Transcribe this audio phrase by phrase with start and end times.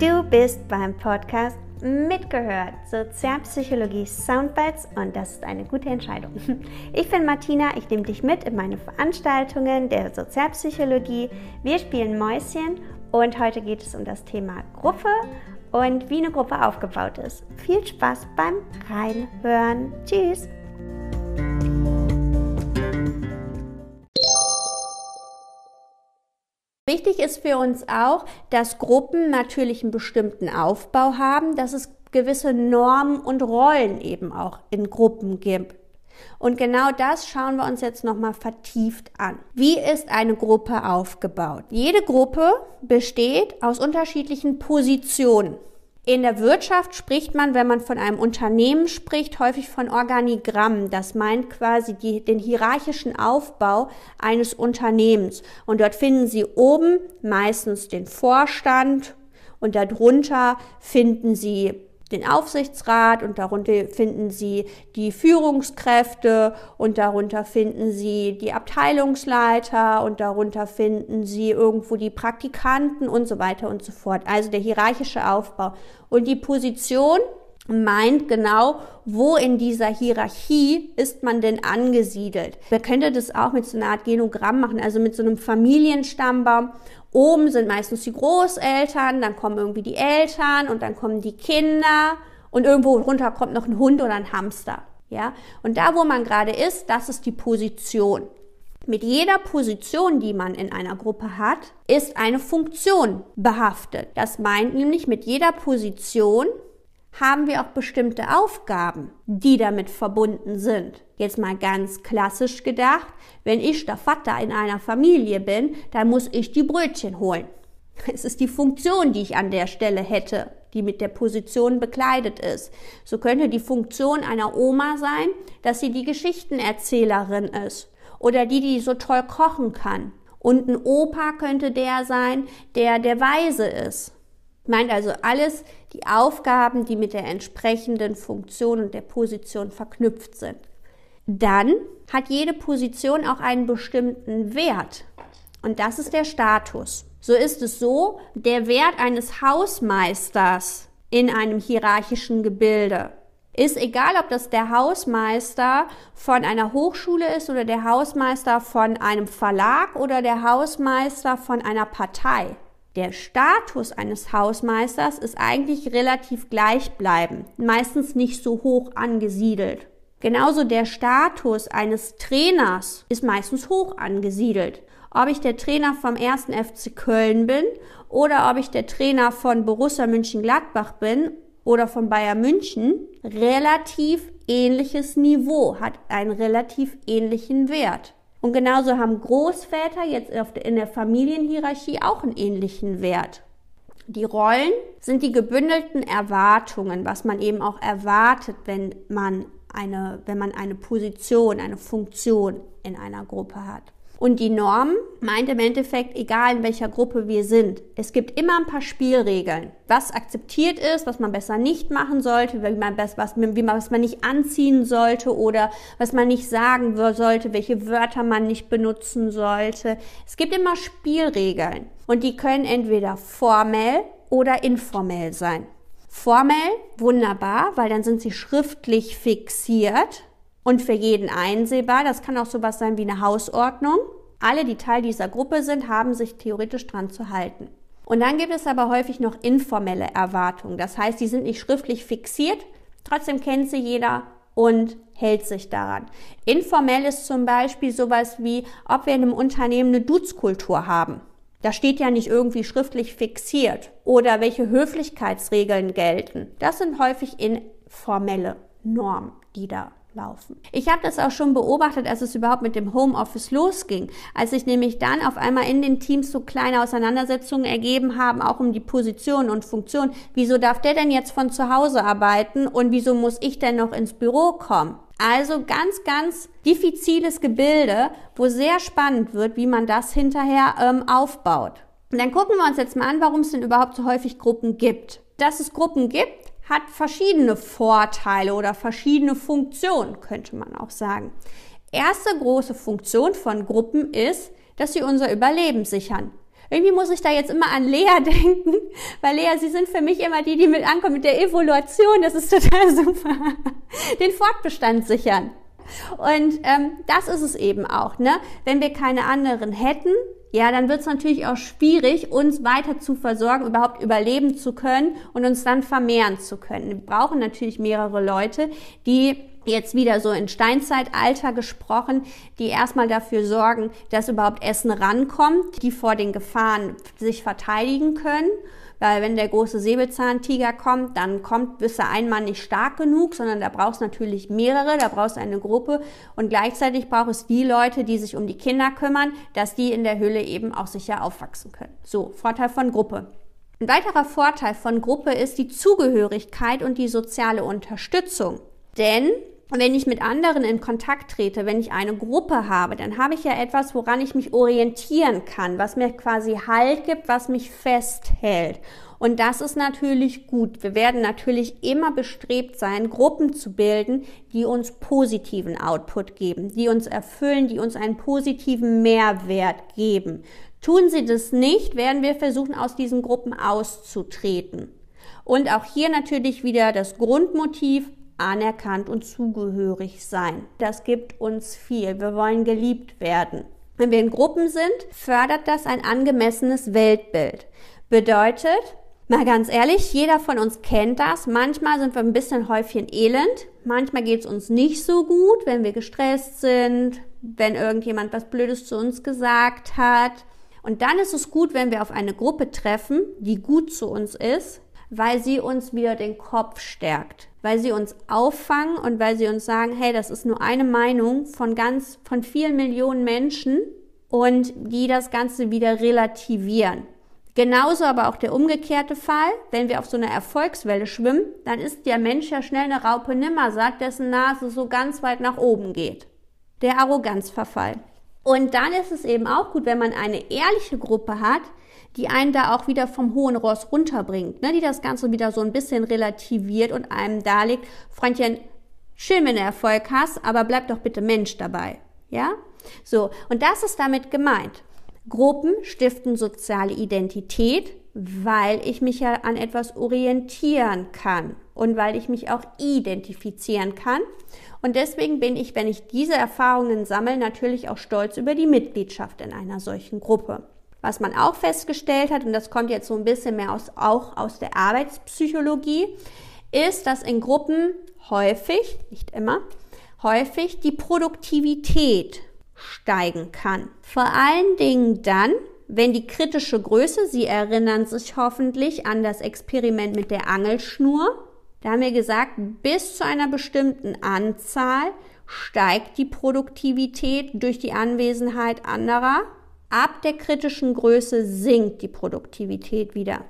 [0.00, 2.72] Du bist beim Podcast mitgehört.
[2.90, 6.32] Sozialpsychologie Soundbites und das ist eine gute Entscheidung.
[6.94, 11.28] Ich bin Martina, ich nehme dich mit in meine Veranstaltungen der Sozialpsychologie.
[11.62, 12.80] Wir spielen Mäuschen
[13.12, 15.10] und heute geht es um das Thema Gruppe
[15.70, 17.44] und wie eine Gruppe aufgebaut ist.
[17.56, 18.54] Viel Spaß beim
[18.88, 19.92] Reinhören.
[20.06, 20.48] Tschüss!
[26.90, 32.52] Wichtig ist für uns auch, dass Gruppen natürlich einen bestimmten Aufbau haben, dass es gewisse
[32.52, 35.76] Normen und Rollen eben auch in Gruppen gibt.
[36.40, 39.38] Und genau das schauen wir uns jetzt nochmal vertieft an.
[39.54, 41.62] Wie ist eine Gruppe aufgebaut?
[41.70, 45.58] Jede Gruppe besteht aus unterschiedlichen Positionen.
[46.06, 50.88] In der Wirtschaft spricht man, wenn man von einem Unternehmen spricht, häufig von Organigramm.
[50.88, 55.42] Das meint quasi die, den hierarchischen Aufbau eines Unternehmens.
[55.66, 59.14] Und dort finden Sie oben meistens den Vorstand
[59.60, 61.74] und darunter finden Sie
[62.12, 64.66] den Aufsichtsrat und darunter finden Sie
[64.96, 73.08] die Führungskräfte und darunter finden Sie die Abteilungsleiter und darunter finden Sie irgendwo die Praktikanten
[73.08, 74.22] und so weiter und so fort.
[74.26, 75.72] Also der hierarchische Aufbau.
[76.08, 77.20] Und die Position
[77.68, 82.58] meint genau, wo in dieser Hierarchie ist man denn angesiedelt.
[82.70, 86.70] Man könnte das auch mit so einer Art Genogramm machen, also mit so einem Familienstammbaum
[87.12, 92.16] Oben sind meistens die Großeltern, dann kommen irgendwie die Eltern und dann kommen die Kinder
[92.50, 94.82] und irgendwo runter kommt noch ein Hund oder ein Hamster.
[95.08, 95.32] Ja,
[95.64, 98.28] und da, wo man gerade ist, das ist die Position.
[98.86, 101.58] Mit jeder Position, die man in einer Gruppe hat,
[101.88, 104.08] ist eine Funktion behaftet.
[104.14, 106.46] Das meint nämlich, mit jeder Position
[107.18, 111.02] haben wir auch bestimmte Aufgaben, die damit verbunden sind.
[111.16, 113.08] Jetzt mal ganz klassisch gedacht,
[113.44, 117.46] wenn ich der Vater in einer Familie bin, dann muss ich die Brötchen holen.
[118.12, 122.38] Es ist die Funktion, die ich an der Stelle hätte, die mit der Position bekleidet
[122.38, 122.72] ist.
[123.04, 125.28] So könnte die Funktion einer Oma sein,
[125.62, 130.12] dass sie die Geschichtenerzählerin ist oder die, die so toll kochen kann.
[130.38, 134.12] Und ein Opa könnte der sein, der der Weise ist
[134.70, 140.58] Meint also alles die Aufgaben, die mit der entsprechenden Funktion und der Position verknüpft sind.
[141.26, 141.74] Dann
[142.12, 145.04] hat jede Position auch einen bestimmten Wert.
[145.62, 147.04] Und das ist der Status.
[147.20, 153.10] So ist es so, der Wert eines Hausmeisters in einem hierarchischen Gebilde
[153.52, 159.26] ist egal, ob das der Hausmeister von einer Hochschule ist oder der Hausmeister von einem
[159.26, 162.56] Verlag oder der Hausmeister von einer Partei.
[162.96, 169.86] Der Status eines Hausmeisters ist eigentlich relativ gleichbleibend, meistens nicht so hoch angesiedelt.
[170.18, 174.82] Genauso der Status eines Trainers ist meistens hoch angesiedelt.
[175.12, 176.46] Ob ich der Trainer vom 1.
[176.46, 177.62] FC Köln bin
[178.08, 181.30] oder ob ich der Trainer von Borussia München-Gladbach bin
[181.62, 188.14] oder von Bayern München, relativ ähnliches Niveau, hat einen relativ ähnlichen Wert.
[188.40, 193.42] Und genauso haben Großväter jetzt in der Familienhierarchie auch einen ähnlichen Wert.
[194.06, 200.38] Die Rollen sind die gebündelten Erwartungen, was man eben auch erwartet, wenn man eine, wenn
[200.38, 203.84] man eine Position, eine Funktion in einer Gruppe hat.
[204.20, 208.58] Und die Norm meint im Endeffekt, egal in welcher Gruppe wir sind, es gibt immer
[208.58, 209.70] ein paar Spielregeln.
[209.88, 213.90] Was akzeptiert ist, was man besser nicht machen sollte, wie man, was, wie man, was
[213.90, 219.30] man nicht anziehen sollte oder was man nicht sagen sollte, welche Wörter man nicht benutzen
[219.30, 219.96] sollte.
[220.26, 225.66] Es gibt immer Spielregeln und die können entweder formell oder informell sein.
[226.10, 226.54] Formell,
[226.98, 230.24] wunderbar, weil dann sind sie schriftlich fixiert
[230.62, 232.04] und für jeden einsehbar.
[232.04, 233.98] Das kann auch sowas sein wie eine Hausordnung.
[234.40, 237.68] Alle, die Teil dieser Gruppe sind, haben sich theoretisch dran zu halten.
[238.04, 240.78] Und dann gibt es aber häufig noch informelle Erwartungen.
[240.78, 242.58] Das heißt, die sind nicht schriftlich fixiert,
[243.04, 246.06] trotzdem kennt sie jeder und hält sich daran.
[246.44, 251.20] Informell ist zum Beispiel sowas wie, ob wir in einem Unternehmen eine Duzkultur haben.
[251.62, 256.48] Da steht ja nicht irgendwie schriftlich fixiert oder welche Höflichkeitsregeln gelten.
[256.58, 260.56] Das sind häufig informelle Normen, die da laufen.
[260.72, 264.66] Ich habe das auch schon beobachtet, als es überhaupt mit dem Homeoffice losging, als sich
[264.66, 268.80] nämlich dann auf einmal in den Teams so kleine Auseinandersetzungen ergeben haben, auch um die
[268.80, 270.10] Position und Funktion.
[270.34, 273.92] Wieso darf der denn jetzt von zu Hause arbeiten und wieso muss ich denn noch
[273.92, 274.98] ins Büro kommen?
[275.18, 281.84] Also ganz, ganz diffiziles Gebilde, wo sehr spannend wird, wie man das hinterher ähm, aufbaut.
[282.10, 284.78] Und dann gucken wir uns jetzt mal an, warum es denn überhaupt so häufig Gruppen
[284.78, 285.20] gibt.
[285.36, 291.32] Dass es Gruppen gibt, hat verschiedene Vorteile oder verschiedene Funktionen, könnte man auch sagen.
[291.92, 296.32] Erste große Funktion von Gruppen ist, dass sie unser Überleben sichern.
[296.70, 298.74] Irgendwie muss ich da jetzt immer an Lea denken,
[299.20, 302.22] weil Lea, sie sind für mich immer die, die mit ankommen mit der Evaluation.
[302.22, 303.36] Das ist total super.
[304.20, 305.50] Den Fortbestand sichern.
[306.16, 308.18] Und ähm, das ist es eben auch.
[308.18, 308.32] Ne?
[308.64, 310.12] Wenn wir keine anderen hätten,
[310.52, 315.16] ja, dann wird es natürlich auch schwierig, uns weiter zu versorgen, überhaupt überleben zu können
[315.32, 316.88] und uns dann vermehren zu können.
[316.88, 318.68] Wir brauchen natürlich mehrere Leute,
[319.06, 322.22] die jetzt wieder so in Steinzeitalter gesprochen,
[322.58, 328.50] die erstmal dafür sorgen, dass überhaupt Essen rankommt, die vor den Gefahren sich verteidigen können.
[329.00, 333.60] Weil wenn der große Säbelzahntiger kommt, dann kommt bis er einmal nicht stark genug, sondern
[333.60, 336.02] da brauchst natürlich mehrere, da brauchst du eine Gruppe
[336.36, 340.04] und gleichzeitig braucht es die Leute, die sich um die Kinder kümmern, dass die in
[340.04, 341.94] der Höhle eben auch sicher aufwachsen können.
[342.04, 343.32] So, Vorteil von Gruppe.
[343.80, 348.60] Ein weiterer Vorteil von Gruppe ist die Zugehörigkeit und die soziale Unterstützung.
[348.98, 349.30] Denn
[349.78, 353.44] wenn ich mit anderen in Kontakt trete, wenn ich eine Gruppe habe, dann habe ich
[353.44, 358.80] ja etwas, woran ich mich orientieren kann, was mir quasi Halt gibt, was mich festhält.
[359.20, 360.82] Und das ist natürlich gut.
[360.82, 366.88] Wir werden natürlich immer bestrebt sein, Gruppen zu bilden, die uns positiven Output geben, die
[366.88, 370.42] uns erfüllen, die uns einen positiven Mehrwert geben.
[370.80, 374.88] Tun sie das nicht, werden wir versuchen, aus diesen Gruppen auszutreten.
[375.44, 378.08] Und auch hier natürlich wieder das Grundmotiv,
[378.40, 380.66] anerkannt und zugehörig sein.
[380.78, 382.20] Das gibt uns viel.
[382.20, 383.64] Wir wollen geliebt werden.
[383.96, 387.66] Wenn wir in Gruppen sind, fördert das ein angemessenes Weltbild.
[388.08, 388.96] Bedeutet,
[389.28, 391.46] mal ganz ehrlich, jeder von uns kennt das.
[391.46, 393.66] Manchmal sind wir ein bisschen Häufchen elend.
[393.84, 398.86] Manchmal geht es uns nicht so gut, wenn wir gestresst sind, wenn irgendjemand was Blödes
[398.86, 400.46] zu uns gesagt hat.
[400.82, 404.34] Und dann ist es gut, wenn wir auf eine Gruppe treffen, die gut zu uns
[404.34, 409.46] ist, weil sie uns wieder den Kopf stärkt weil sie uns auffangen und weil sie
[409.46, 413.80] uns sagen, hey, das ist nur eine Meinung von ganz, von vielen Millionen Menschen
[414.28, 417.06] und die das Ganze wieder relativieren.
[417.54, 422.06] Genauso aber auch der umgekehrte Fall, wenn wir auf so einer Erfolgswelle schwimmen, dann ist
[422.06, 426.28] der Mensch ja schnell eine Raupe Nimmersatt, dessen Nase so ganz weit nach oben geht.
[426.80, 427.96] Der Arroganzverfall.
[428.42, 431.60] Und dann ist es eben auch gut, wenn man eine ehrliche Gruppe hat,
[432.16, 434.72] die einen da auch wieder vom hohen Ross runterbringt, ne?
[434.72, 438.58] die das Ganze wieder so ein bisschen relativiert und einem darlegt, Freundchen,
[439.14, 441.98] schön, wenn du Erfolg hast, aber bleib doch bitte Mensch dabei.
[442.30, 442.52] Ja?
[443.04, 444.82] So, und das ist damit gemeint.
[445.28, 452.28] Gruppen stiften soziale Identität, weil ich mich ja an etwas orientieren kann und weil ich
[452.28, 454.20] mich auch identifizieren kann.
[454.82, 459.40] Und deswegen bin ich, wenn ich diese Erfahrungen sammle, natürlich auch stolz über die Mitgliedschaft
[459.40, 460.64] in einer solchen Gruppe.
[461.02, 464.36] Was man auch festgestellt hat, und das kommt jetzt so ein bisschen mehr aus, auch
[464.36, 466.08] aus der Arbeitspsychologie,
[466.72, 467.94] ist, dass in Gruppen
[468.28, 469.60] häufig, nicht immer,
[470.22, 472.40] häufig die Produktivität
[472.74, 473.88] steigen kann.
[474.02, 475.52] Vor allen Dingen dann,
[475.88, 481.46] wenn die kritische Größe, Sie erinnern sich hoffentlich an das Experiment mit der Angelschnur,
[481.82, 482.52] da haben wir gesagt,
[482.82, 485.12] bis zu einer bestimmten Anzahl
[485.46, 489.42] steigt die Produktivität durch die Anwesenheit anderer
[489.92, 493.44] Ab der kritischen Größe sinkt die Produktivität wieder.